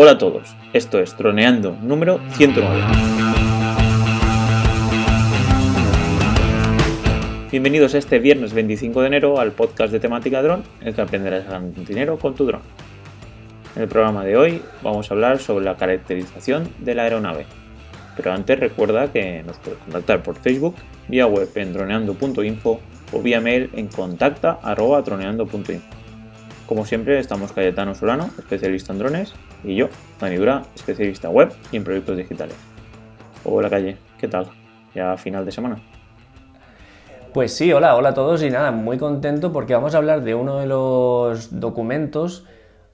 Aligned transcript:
Hola 0.00 0.12
a 0.12 0.18
todos, 0.18 0.54
esto 0.72 1.00
es 1.00 1.16
Troneando 1.16 1.76
número 1.82 2.20
109. 2.34 2.82
Bienvenidos 7.50 7.94
este 7.94 8.20
viernes 8.20 8.52
25 8.52 9.00
de 9.00 9.06
enero 9.08 9.40
al 9.40 9.50
podcast 9.50 9.92
de 9.92 9.98
temática 9.98 10.40
dron, 10.40 10.62
el 10.82 10.94
que 10.94 11.00
aprenderás 11.00 11.48
a 11.48 11.50
ganar 11.50 11.84
dinero 11.84 12.16
con 12.16 12.36
tu 12.36 12.46
dron. 12.46 12.60
En 13.74 13.82
el 13.82 13.88
programa 13.88 14.24
de 14.24 14.36
hoy 14.36 14.62
vamos 14.84 15.10
a 15.10 15.14
hablar 15.14 15.40
sobre 15.40 15.64
la 15.64 15.76
caracterización 15.76 16.68
de 16.78 16.94
la 16.94 17.02
aeronave. 17.02 17.46
Pero 18.16 18.32
antes 18.32 18.60
recuerda 18.60 19.10
que 19.10 19.42
nos 19.42 19.56
puedes 19.56 19.80
contactar 19.80 20.22
por 20.22 20.36
Facebook, 20.36 20.76
vía 21.08 21.26
web 21.26 21.48
en 21.56 21.72
droneando.info 21.72 22.80
o 23.10 23.20
vía 23.20 23.40
mail 23.40 23.68
en 23.74 23.88
contacta.troneando.info. 23.88 25.97
Como 26.68 26.84
siempre, 26.84 27.18
estamos 27.18 27.52
Cayetano 27.52 27.94
Solano, 27.94 28.28
especialista 28.38 28.92
en 28.92 28.98
drones, 28.98 29.32
y 29.64 29.74
yo, 29.74 29.88
Dani 30.20 30.36
Dura, 30.36 30.64
especialista 30.74 31.30
web 31.30 31.50
y 31.72 31.78
en 31.78 31.84
proyectos 31.84 32.14
digitales. 32.18 32.56
Hola 33.42 33.70
Calle, 33.70 33.96
¿qué 34.18 34.28
tal? 34.28 34.48
Ya 34.94 35.16
final 35.16 35.46
de 35.46 35.52
semana. 35.52 35.78
Pues 37.32 37.54
sí, 37.54 37.72
hola, 37.72 37.96
hola 37.96 38.10
a 38.10 38.14
todos 38.14 38.42
y 38.42 38.50
nada, 38.50 38.70
muy 38.70 38.98
contento 38.98 39.50
porque 39.50 39.72
vamos 39.72 39.94
a 39.94 39.96
hablar 39.96 40.22
de 40.22 40.34
uno 40.34 40.58
de 40.58 40.66
los 40.66 41.58
documentos 41.58 42.44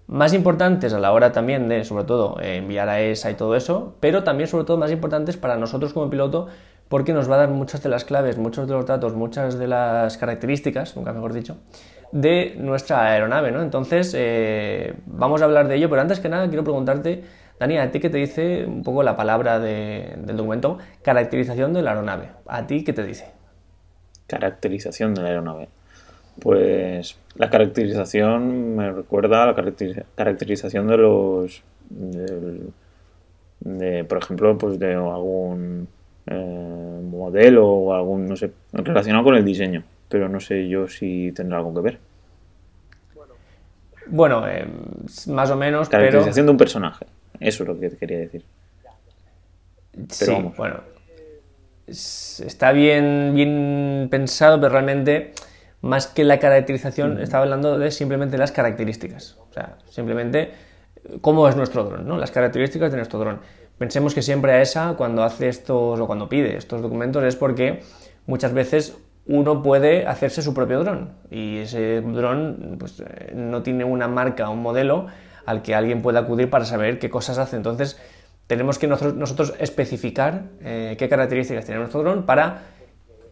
más 0.06 0.34
importantes 0.34 0.92
a 0.92 1.00
la 1.00 1.10
hora 1.10 1.32
también 1.32 1.68
de, 1.68 1.82
sobre 1.82 2.04
todo, 2.04 2.40
enviar 2.40 2.88
a 2.88 3.00
ESA 3.00 3.32
y 3.32 3.34
todo 3.34 3.56
eso, 3.56 3.96
pero 3.98 4.22
también, 4.22 4.48
sobre 4.48 4.66
todo, 4.66 4.76
más 4.76 4.92
importantes 4.92 5.36
para 5.36 5.56
nosotros 5.56 5.92
como 5.92 6.08
piloto 6.10 6.46
porque 6.88 7.12
nos 7.12 7.28
va 7.28 7.34
a 7.34 7.38
dar 7.38 7.48
muchas 7.48 7.82
de 7.82 7.88
las 7.88 8.04
claves, 8.04 8.38
muchos 8.38 8.68
de 8.68 8.74
los 8.74 8.86
datos, 8.86 9.14
muchas 9.14 9.58
de 9.58 9.66
las 9.66 10.16
características, 10.16 10.96
nunca 10.96 11.12
mejor 11.12 11.32
dicho, 11.32 11.56
de 12.14 12.54
nuestra 12.56 13.10
aeronave, 13.10 13.50
¿no? 13.50 13.60
Entonces, 13.60 14.14
eh, 14.16 14.94
vamos 15.04 15.42
a 15.42 15.46
hablar 15.46 15.66
de 15.66 15.74
ello, 15.74 15.90
pero 15.90 16.00
antes 16.00 16.20
que 16.20 16.28
nada 16.28 16.46
quiero 16.46 16.62
preguntarte, 16.62 17.24
Dani, 17.58 17.76
¿a 17.78 17.90
ti 17.90 17.98
qué 17.98 18.08
te 18.08 18.18
dice 18.18 18.64
un 18.66 18.84
poco 18.84 19.02
la 19.02 19.16
palabra 19.16 19.58
del 19.58 20.24
documento 20.36 20.78
caracterización 21.02 21.72
de 21.72 21.82
la 21.82 21.90
aeronave? 21.90 22.28
¿A 22.46 22.68
ti 22.68 22.84
qué 22.84 22.92
te 22.92 23.04
dice? 23.04 23.32
Caracterización 24.28 25.12
de 25.14 25.22
la 25.22 25.28
aeronave. 25.28 25.68
Pues 26.40 27.18
la 27.34 27.50
caracterización 27.50 28.76
me 28.76 28.92
recuerda 28.92 29.42
a 29.42 29.46
la 29.46 29.54
caracterización 30.14 30.86
de 30.86 30.96
los... 30.96 31.64
De, 33.60 34.04
por 34.04 34.18
ejemplo, 34.18 34.56
pues 34.56 34.78
de 34.78 34.94
algún 34.94 35.88
eh, 36.26 37.00
modelo 37.02 37.66
o 37.66 37.94
algún, 37.94 38.28
no 38.28 38.36
sé, 38.36 38.52
relacionado 38.72 39.24
con 39.24 39.36
el 39.36 39.44
diseño, 39.44 39.84
pero 40.14 40.28
no 40.28 40.38
sé 40.38 40.68
yo 40.68 40.86
si 40.86 41.32
tendrá 41.32 41.58
algo 41.58 41.74
que 41.74 41.80
ver. 41.80 41.98
Bueno, 44.06 44.46
eh, 44.46 44.64
más 45.26 45.50
o 45.50 45.56
menos. 45.56 45.88
Caracterización 45.88 46.46
de 46.46 46.52
un 46.52 46.56
personaje, 46.56 47.04
eso 47.40 47.64
es 47.64 47.68
lo 47.68 47.80
que 47.80 47.90
quería 47.96 48.18
decir. 48.18 48.44
sí, 50.08 50.32
bueno. 50.56 50.82
Está 51.88 52.70
bien, 52.70 53.32
bien 53.34 54.06
pensado, 54.08 54.60
pero 54.60 54.70
realmente, 54.74 55.32
más 55.80 56.06
que 56.06 56.22
la 56.22 56.38
caracterización, 56.38 57.20
estaba 57.20 57.42
hablando 57.42 57.76
de 57.76 57.90
simplemente 57.90 58.38
las 58.38 58.52
características. 58.52 59.36
O 59.50 59.52
sea, 59.52 59.78
simplemente 59.90 60.52
cómo 61.22 61.48
es 61.48 61.56
nuestro 61.56 61.82
dron, 61.82 62.06
¿no? 62.06 62.18
Las 62.18 62.30
características 62.30 62.92
de 62.92 62.98
nuestro 62.98 63.18
dron. 63.18 63.40
Pensemos 63.78 64.14
que 64.14 64.22
siempre 64.22 64.52
a 64.52 64.62
esa, 64.62 64.94
cuando 64.94 65.24
hace 65.24 65.48
estos 65.48 65.98
o 65.98 66.06
cuando 66.06 66.28
pide 66.28 66.56
estos 66.56 66.82
documentos, 66.82 67.24
es 67.24 67.34
porque 67.34 67.82
muchas 68.26 68.52
veces 68.52 68.96
uno 69.26 69.62
puede 69.62 70.06
hacerse 70.06 70.42
su 70.42 70.52
propio 70.52 70.80
dron 70.84 71.12
y 71.30 71.58
ese 71.58 72.02
dron 72.02 72.76
pues, 72.78 73.00
eh, 73.00 73.32
no 73.34 73.62
tiene 73.62 73.84
una 73.84 74.06
marca 74.06 74.48
o 74.48 74.52
un 74.52 74.62
modelo 74.62 75.06
al 75.46 75.62
que 75.62 75.74
alguien 75.74 76.02
pueda 76.02 76.20
acudir 76.20 76.50
para 76.50 76.64
saber 76.64 76.98
qué 76.98 77.10
cosas 77.10 77.38
hace. 77.38 77.56
Entonces, 77.56 77.98
tenemos 78.46 78.78
que 78.78 78.86
nosotros, 78.86 79.54
especificar 79.58 80.44
eh, 80.60 80.96
qué 80.98 81.08
características 81.08 81.64
tiene 81.64 81.80
nuestro 81.80 82.02
dron 82.02 82.24
para 82.24 82.62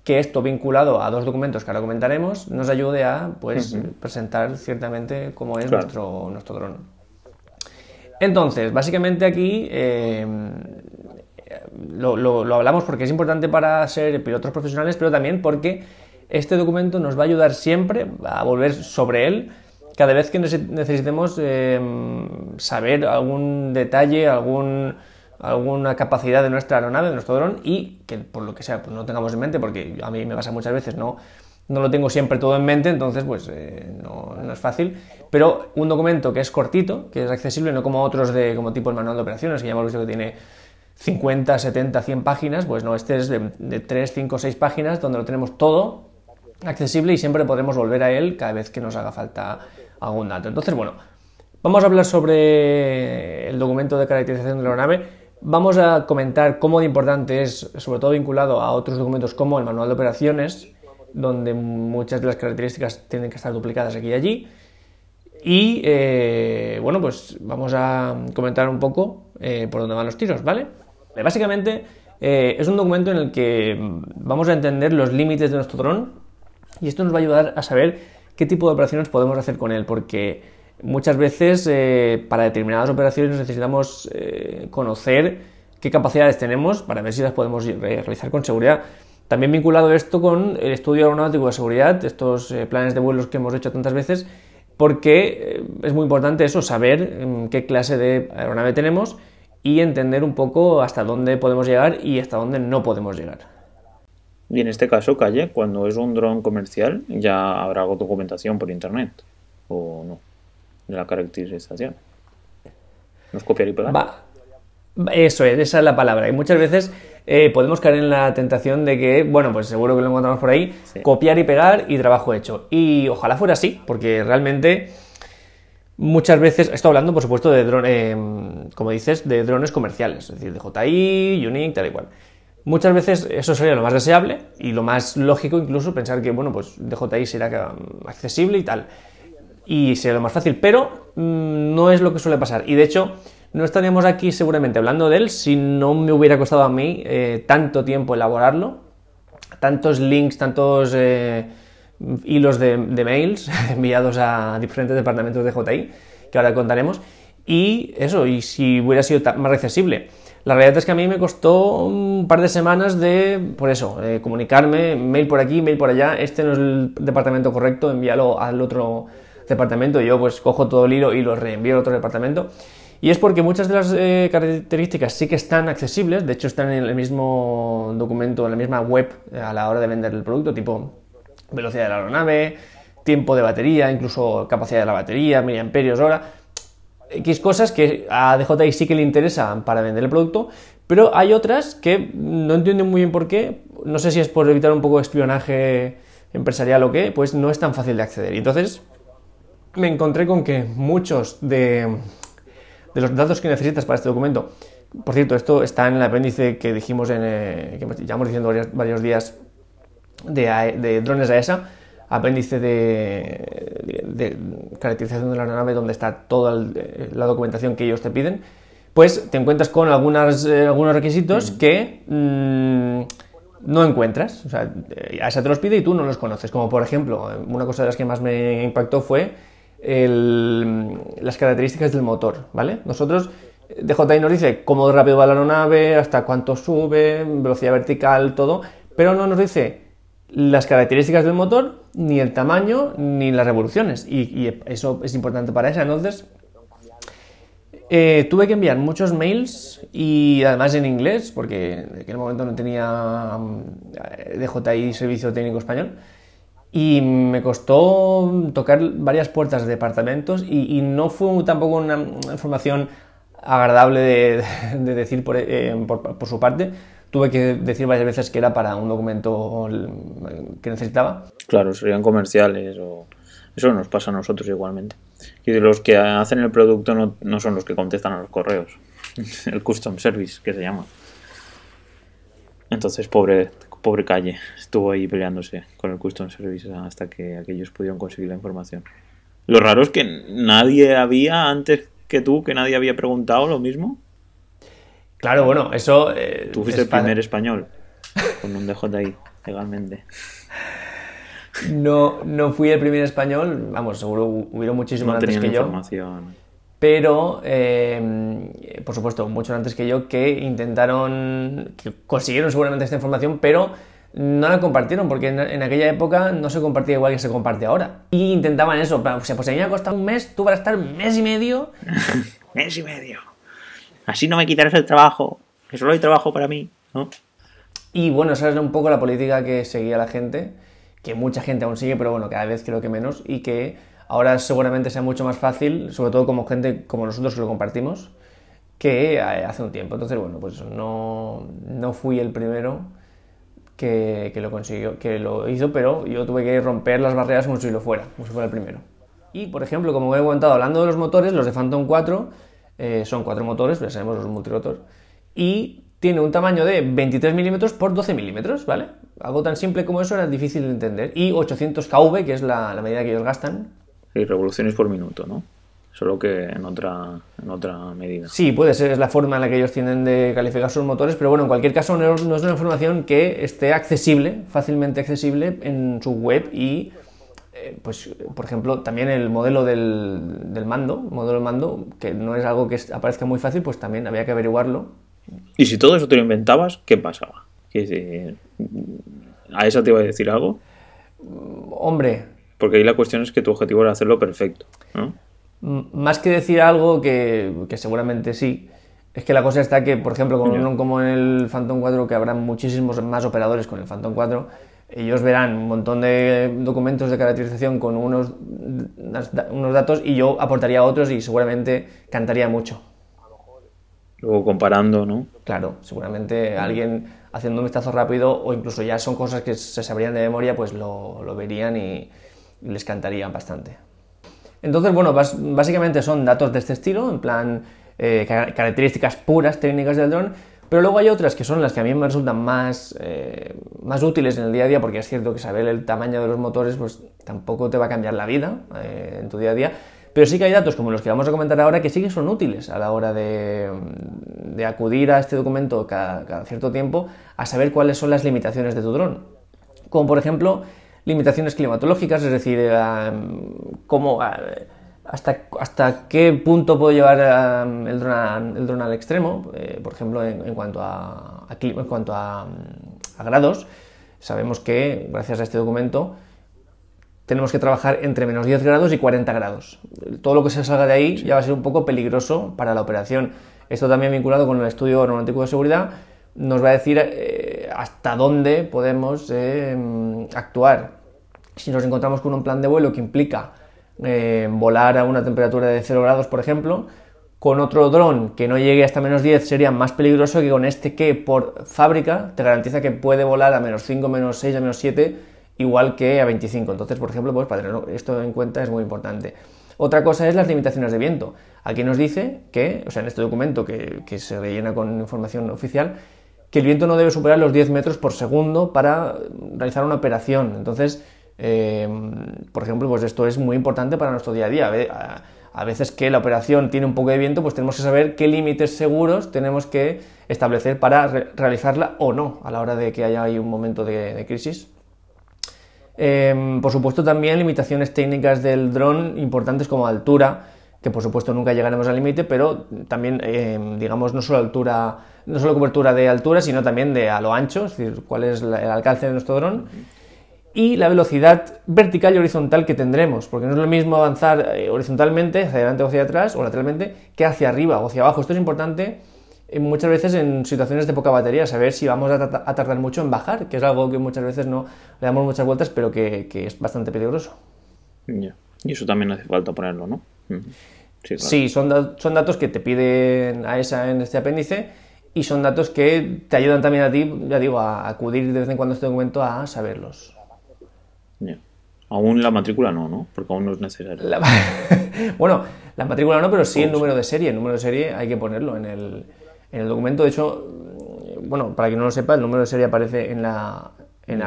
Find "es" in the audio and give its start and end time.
5.59-5.71, 13.05-13.11, 34.51-34.59, 36.41-36.51, 37.25-37.31, 43.17-43.29, 57.43-57.73, 72.59-72.69, 95.85-95.95, 105.87-105.97, 113.39-113.45, 115.45-115.59, 115.79-115.85, 130.31-130.41, 141.91-142.01, 160.79-160.85, 166.53-166.59, 173.11-173.19, 194.21-194.29, 197.51-197.59, 245.05-245.15, 289.83-289.91, 328.49-328.57, 362.33-362.43, 368.91-368.99, 372.35-372.43, 382.35-382.45, 393.23-393.33, 399.13-399.25, 434.99-435.09, 452.23-452.31, 498.63-498.71, 500.29-500.37, 513.27-513.37, 537.67-537.77, 538.25-538.43, 543.53-543.59, 548.35-548.39, 553.57-553.63, 556.33-556.59, 573.53-573.61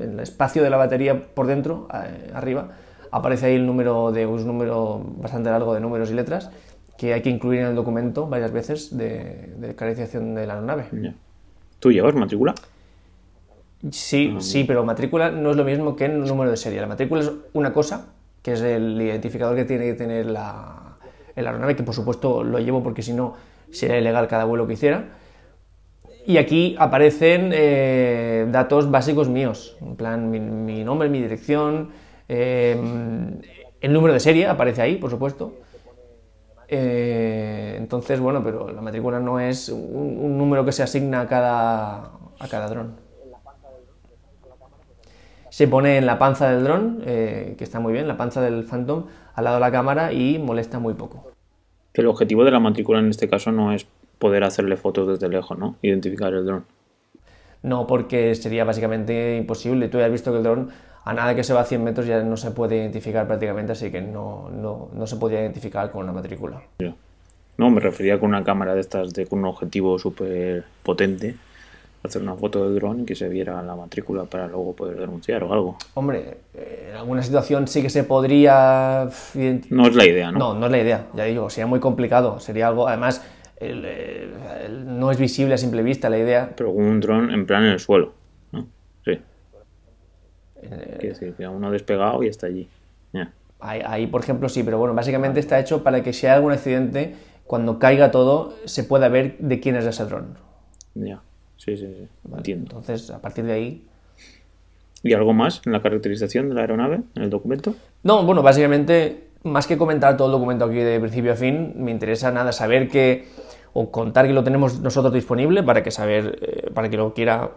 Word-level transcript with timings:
el 0.00 0.20
espacio 0.20 0.62
de 0.62 0.68
la 0.70 0.76
batería 0.76 1.34
por 1.34 1.46
dentro, 1.46 1.88
arriba. 2.34 2.68
Aparece 3.10 3.46
ahí 3.46 3.54
el 3.54 3.66
número 3.66 4.12
de 4.12 4.26
un 4.26 4.46
número 4.46 5.02
bastante 5.16 5.50
largo 5.50 5.74
de 5.74 5.80
números 5.80 6.10
y 6.10 6.14
letras 6.14 6.50
que 6.96 7.14
hay 7.14 7.22
que 7.22 7.30
incluir 7.30 7.60
en 7.60 7.66
el 7.68 7.74
documento 7.74 8.28
varias 8.28 8.52
veces 8.52 8.96
de, 8.96 9.54
de 9.56 9.74
caracterización 9.74 10.34
de 10.34 10.46
la 10.46 10.54
aeronave. 10.54 10.84
¿Tú 11.78 11.90
llevas 11.90 12.14
matrícula? 12.14 12.54
Sí, 13.90 14.36
sí, 14.38 14.62
pero 14.64 14.84
matrícula 14.84 15.30
no 15.30 15.50
es 15.50 15.56
lo 15.56 15.64
mismo 15.64 15.96
que 15.96 16.04
el 16.04 16.20
número 16.20 16.50
de 16.50 16.56
serie. 16.56 16.80
La 16.80 16.86
matrícula 16.86 17.22
es 17.22 17.32
una 17.52 17.72
cosa, 17.72 18.14
que 18.40 18.52
es 18.52 18.60
el 18.60 19.00
identificador 19.00 19.56
que 19.56 19.64
tiene 19.64 19.86
que 19.86 19.94
tener 19.94 20.26
la, 20.26 20.98
el 21.34 21.46
aeronave, 21.46 21.74
que 21.74 21.82
por 21.82 21.94
supuesto 21.94 22.44
lo 22.44 22.60
llevo 22.60 22.82
porque 22.82 23.02
si 23.02 23.12
no 23.12 23.34
sería 23.72 23.98
ilegal 23.98 24.28
cada 24.28 24.44
vuelo 24.44 24.66
que 24.68 24.74
hiciera. 24.74 25.04
Y 26.24 26.36
aquí 26.36 26.76
aparecen 26.78 27.50
eh, 27.52 28.46
datos 28.50 28.88
básicos 28.88 29.28
míos, 29.28 29.76
en 29.80 29.96
plan 29.96 30.30
mi, 30.30 30.84
nombre, 30.84 31.08
mi 31.08 31.20
dirección, 31.20 31.90
eh, 32.28 32.80
el 33.80 33.92
número 33.92 34.14
de 34.14 34.20
serie 34.20 34.46
aparece 34.46 34.82
ahí, 34.82 34.96
por 34.96 35.10
supuesto. 35.10 35.54
Eh, 36.68 37.74
entonces, 37.76 38.20
bueno, 38.20 38.44
pero 38.44 38.70
la 38.70 38.80
matrícula 38.80 39.18
no 39.18 39.40
es 39.40 39.68
un, 39.68 40.18
un 40.22 40.38
número 40.38 40.64
que 40.64 40.70
se 40.70 40.84
asigna 40.84 41.22
a 41.22 41.26
cada, 41.26 42.12
a 42.38 42.48
cada 42.48 42.68
dron 42.68 43.01
se 45.52 45.68
pone 45.68 45.98
en 45.98 46.06
la 46.06 46.18
panza 46.18 46.50
del 46.50 46.64
dron, 46.64 47.02
eh, 47.04 47.56
que 47.58 47.64
está 47.64 47.78
muy 47.78 47.92
bien, 47.92 48.08
la 48.08 48.16
panza 48.16 48.40
del 48.40 48.64
Phantom, 48.64 49.04
al 49.34 49.44
lado 49.44 49.56
de 49.56 49.60
la 49.60 49.70
cámara 49.70 50.10
y 50.10 50.38
molesta 50.38 50.78
muy 50.78 50.94
poco. 50.94 51.30
El 51.92 52.06
objetivo 52.06 52.42
de 52.44 52.50
la 52.50 52.58
matrícula 52.58 53.00
en 53.00 53.10
este 53.10 53.28
caso 53.28 53.52
no 53.52 53.70
es 53.74 53.86
poder 54.18 54.44
hacerle 54.44 54.78
fotos 54.78 55.06
desde 55.06 55.28
lejos, 55.28 55.58
¿no? 55.58 55.76
Identificar 55.82 56.32
el 56.32 56.46
dron. 56.46 56.64
No, 57.62 57.86
porque 57.86 58.34
sería 58.34 58.64
básicamente 58.64 59.36
imposible. 59.36 59.88
Tú 59.88 59.98
ya 59.98 60.06
has 60.06 60.10
visto 60.10 60.32
que 60.32 60.38
el 60.38 60.42
dron 60.42 60.70
a 61.04 61.12
nada 61.12 61.36
que 61.36 61.44
se 61.44 61.52
va 61.52 61.60
a 61.60 61.64
100 61.66 61.84
metros 61.84 62.06
ya 62.06 62.22
no 62.22 62.38
se 62.38 62.52
puede 62.52 62.78
identificar 62.78 63.26
prácticamente, 63.26 63.72
así 63.72 63.90
que 63.90 64.00
no, 64.00 64.48
no, 64.50 65.06
se 65.06 65.16
podía 65.16 65.42
identificar 65.42 65.90
con 65.90 66.04
una 66.04 66.14
matrícula. 66.14 66.62
No, 67.58 67.68
me 67.68 67.80
refería 67.80 68.18
con 68.18 68.30
una 68.30 68.42
cámara 68.42 68.74
de 68.74 68.80
estas 68.80 69.12
de 69.12 69.26
con 69.26 69.40
un 69.40 69.44
objetivo 69.44 69.98
súper 69.98 70.64
potente 70.82 71.36
hacer 72.02 72.22
una 72.22 72.34
foto 72.34 72.68
de 72.68 72.74
dron 72.74 73.00
y 73.00 73.04
que 73.04 73.14
se 73.14 73.28
viera 73.28 73.62
la 73.62 73.76
matrícula 73.76 74.24
para 74.24 74.48
luego 74.48 74.74
poder 74.74 74.98
denunciar 74.98 75.44
o 75.44 75.52
algo. 75.52 75.76
Hombre, 75.94 76.38
eh, 76.54 76.88
en 76.90 76.96
alguna 76.96 77.22
situación 77.22 77.68
sí 77.68 77.82
que 77.82 77.90
se 77.90 78.04
podría... 78.04 79.08
No 79.70 79.86
es 79.86 79.94
la 79.94 80.06
idea, 80.06 80.32
¿no? 80.32 80.38
No, 80.38 80.54
no 80.54 80.66
es 80.66 80.72
la 80.72 80.78
idea, 80.78 81.06
ya 81.14 81.24
digo, 81.24 81.48
sería 81.48 81.66
muy 81.66 81.80
complicado, 81.80 82.40
sería 82.40 82.68
algo, 82.68 82.88
además, 82.88 83.24
no 84.84 85.10
es 85.10 85.18
visible 85.18 85.54
a 85.54 85.58
simple 85.58 85.82
vista 85.82 86.10
la 86.10 86.18
idea. 86.18 86.52
Pero 86.56 86.74
con 86.74 86.84
un 86.84 87.00
dron 87.00 87.30
en 87.30 87.46
plan 87.46 87.62
en 87.64 87.70
el 87.70 87.80
suelo, 87.80 88.12
¿no? 88.50 88.66
Sí. 89.04 89.12
Eh, 90.62 90.96
Quiere 90.98 91.08
decir 91.08 91.34
que 91.34 91.46
uno 91.46 91.70
despegado 91.70 92.22
y 92.22 92.28
está 92.28 92.46
allí. 92.46 92.68
Ahí, 93.64 93.80
ahí, 93.86 94.06
por 94.08 94.22
ejemplo, 94.22 94.48
sí, 94.48 94.64
pero 94.64 94.76
bueno, 94.76 94.92
básicamente 94.92 95.38
está 95.38 95.60
hecho 95.60 95.84
para 95.84 96.02
que 96.02 96.12
si 96.12 96.26
hay 96.26 96.32
algún 96.32 96.50
accidente, 96.50 97.14
cuando 97.44 97.78
caiga 97.78 98.10
todo, 98.10 98.54
se 98.64 98.82
pueda 98.82 99.08
ver 99.08 99.38
de 99.38 99.60
quién 99.60 99.76
es 99.76 99.84
ese 99.84 100.04
dron. 100.04 100.36
Ya. 100.94 101.22
Sí, 101.64 101.76
sí, 101.76 101.86
sí. 101.86 102.08
Entiendo. 102.34 102.64
Entonces, 102.70 103.08
a 103.10 103.20
partir 103.20 103.44
de 103.44 103.52
ahí. 103.52 103.86
¿Y 105.04 105.12
algo 105.12 105.32
más 105.32 105.62
en 105.64 105.72
la 105.72 105.80
caracterización 105.80 106.48
de 106.48 106.56
la 106.56 106.62
aeronave, 106.62 107.02
en 107.14 107.22
el 107.22 107.30
documento? 107.30 107.76
No, 108.02 108.24
bueno, 108.24 108.42
básicamente, 108.42 109.28
más 109.44 109.68
que 109.68 109.78
comentar 109.78 110.16
todo 110.16 110.26
el 110.26 110.32
documento 110.32 110.64
aquí 110.64 110.76
de 110.76 110.98
principio 110.98 111.32
a 111.32 111.36
fin, 111.36 111.74
me 111.76 111.92
interesa 111.92 112.32
nada 112.32 112.50
saber 112.50 112.88
que. 112.88 113.26
o 113.74 113.92
contar 113.92 114.26
que 114.26 114.32
lo 114.32 114.42
tenemos 114.42 114.80
nosotros 114.80 115.14
disponible 115.14 115.62
para 115.62 115.84
que 115.84 115.92
saber. 115.92 116.36
Eh, 116.42 116.70
para 116.74 116.90
que 116.90 116.96
lo 116.96 117.14
quiera 117.14 117.52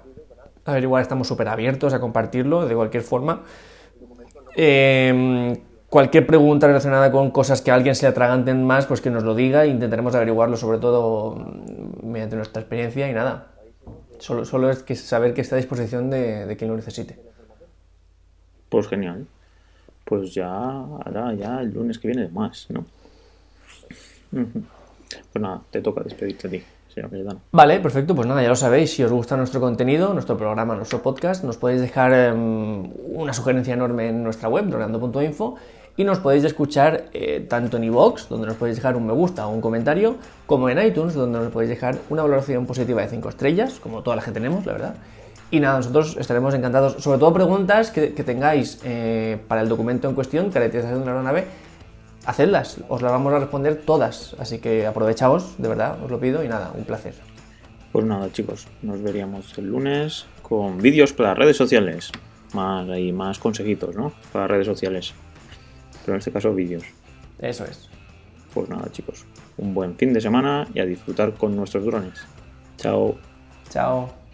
averiguar, 0.66 1.02
estamos 1.02 1.28
súper 1.28 1.48
abiertos 1.48 1.94
a 1.94 2.00
compartirlo 2.00 2.68
de 2.68 2.76
cualquier 2.76 3.02
forma. 3.02 3.42
Em, 4.56 5.56
cualquier 5.90 6.28
pregunta 6.28 6.68
relacionada 6.68 7.12
con 7.12 7.32
cosas 7.32 7.62
que 7.64 7.72
a 7.72 7.74
alguien 7.74 7.96
se 7.96 8.06
le 8.06 8.10
atraganten 8.10 8.64
más, 8.66 8.86
pues 8.86 9.02
que 9.02 9.10
nos 9.10 9.24
lo 9.24 9.34
diga 9.34 9.64
e 9.64 9.70
intentaremos 9.70 10.14
averiguarlo, 10.14 10.58
sobre 10.58 10.78
todo 10.78 11.36
mm, 11.36 12.08
mediante 12.08 12.36
nuestra 12.36 12.62
experiencia 12.62 13.10
y 13.10 13.14
nada. 13.14 13.55
Solo, 14.20 14.46
solo 14.46 14.70
es 14.70 14.84
que 14.84 14.96
saber 14.96 15.34
que 15.34 15.42
está 15.42 15.56
a 15.56 15.58
disposición 15.58 16.10
de, 16.10 16.56
quien 16.58 16.70
lo 16.70 16.76
necesite. 16.76 17.20
Pues 18.70 18.88
genial. 18.88 19.28
Pues 20.04 20.34
ya, 20.34 20.48
ahora 20.50 21.34
ya 21.34 21.62
el 21.62 21.74
lunes 21.74 22.00
que 22.00 22.08
viene 22.08 22.28
más, 22.28 22.68
¿no? 22.70 22.86
Pues 24.32 25.42
nada, 25.42 25.62
te 25.72 25.82
toca 25.82 26.02
despedirte 26.02 26.48
a 26.48 26.52
ti. 26.52 26.64
Vale, 27.52 27.80
perfecto. 27.80 28.16
Pues 28.16 28.28
nada, 28.28 28.42
ya 28.42 28.50
lo 28.50 28.56
sabéis. 28.56 28.92
Si 28.92 29.04
os 29.04 29.12
gusta 29.12 29.36
nuestro 29.36 29.60
contenido, 29.60 30.14
nuestro 30.14 30.38
programa, 30.38 30.76
nuestro 30.76 31.02
podcast, 31.02 31.44
nos 31.44 31.58
podéis 31.58 31.82
dejar 31.82 32.14
em, 32.14 32.90
una 33.14 33.34
sugerencia 33.34 33.74
enorme 33.74 34.08
en 34.10 34.24
nuestra 34.24 34.48
web, 34.48 34.68
dronando.info 34.68 35.56
y 35.98 36.04
nos 36.04 36.20
podéis 36.20 36.44
escuchar 36.44 37.06
eh, 37.14 37.46
tanto 37.48 37.78
en 37.78 37.86
iVoox, 37.86 38.28
donde 38.28 38.48
nos 38.48 38.58
podéis 38.58 38.78
dejar 38.78 38.96
un 38.96 39.06
me 39.06 39.14
gusta 39.14 39.48
o 39.48 39.52
un 39.52 39.62
comentario, 39.62 40.18
como 40.46 40.70
en 40.70 40.86
iTunes, 40.86 41.14
donde 41.14 41.40
nos 41.40 41.52
podéis 41.52 41.70
dejar 41.70 41.98
una 42.10 42.22
valoración 42.22 42.66
positiva 42.66 43.02
de 43.02 43.08
5 43.08 43.30
estrellas, 43.30 43.80
como 43.82 44.04
toda 44.04 44.16
la 44.16 44.22
gente 44.22 44.40
tenemos, 44.40 44.66
la 44.66 44.74
verdad. 44.74 44.96
Y 45.52 45.60
nada, 45.60 45.78
nosotros 45.78 46.18
estaremos 46.20 46.54
encantados, 46.54 47.02
sobre 47.02 47.20
todo 47.20 47.34
preguntas 47.34 47.92
que, 47.92 48.10
tengáis 48.10 48.82
eh, 48.84 49.38
para 49.48 49.62
el 49.62 49.70
documento 49.70 50.10
en 50.10 50.16
cuestión, 50.16 50.50
caracterización 50.50 51.00
de 51.00 51.06
la 51.06 51.12
aeronave, 51.12 51.46
hacedlas, 52.26 52.80
os 52.90 53.02
las 53.02 53.12
vamos 53.12 53.32
a 53.34 53.40
responder 53.40 53.82
todas, 53.86 54.36
así 54.40 54.60
que 54.60 54.86
aprovechaos, 54.86 55.56
de 55.58 55.70
verdad, 55.70 56.04
os 56.04 56.12
lo 56.12 56.20
pido 56.20 56.44
y 56.44 56.48
nada, 56.48 56.72
un 56.76 56.84
placer. 56.84 57.14
Pues 57.92 58.04
nada 58.06 58.30
chicos, 58.34 58.68
nos 58.82 59.02
veríamos 59.02 59.58
el 59.58 59.68
lunes 59.68 60.26
con 60.42 60.80
vídeos 60.80 61.14
para 61.14 61.36
redes 61.36 61.56
sociales. 61.56 62.12
más, 62.54 62.88
más 63.14 63.40
consejitos, 63.40 63.96
¿no? 63.96 64.12
Para 64.34 64.48
redes 64.48 64.66
sociales. 64.66 65.14
Pero 66.06 66.16
en 66.16 66.20
este 66.20 66.32
caso 66.32 66.54
vídeos. 66.54 66.84
Eso 67.40 67.66
es. 67.66 67.90
Pues 68.54 68.70
nada, 68.70 68.90
chicos. 68.92 69.26
Un 69.58 69.74
buen 69.74 69.96
fin 69.96 70.14
de 70.14 70.22
semana 70.22 70.68
y 70.74 70.80
a 70.80 70.86
disfrutar 70.86 71.34
con 71.34 71.56
nuestros 71.56 71.86
drones. 71.86 72.26
Chao. 72.78 73.18
Chao. 73.70 74.25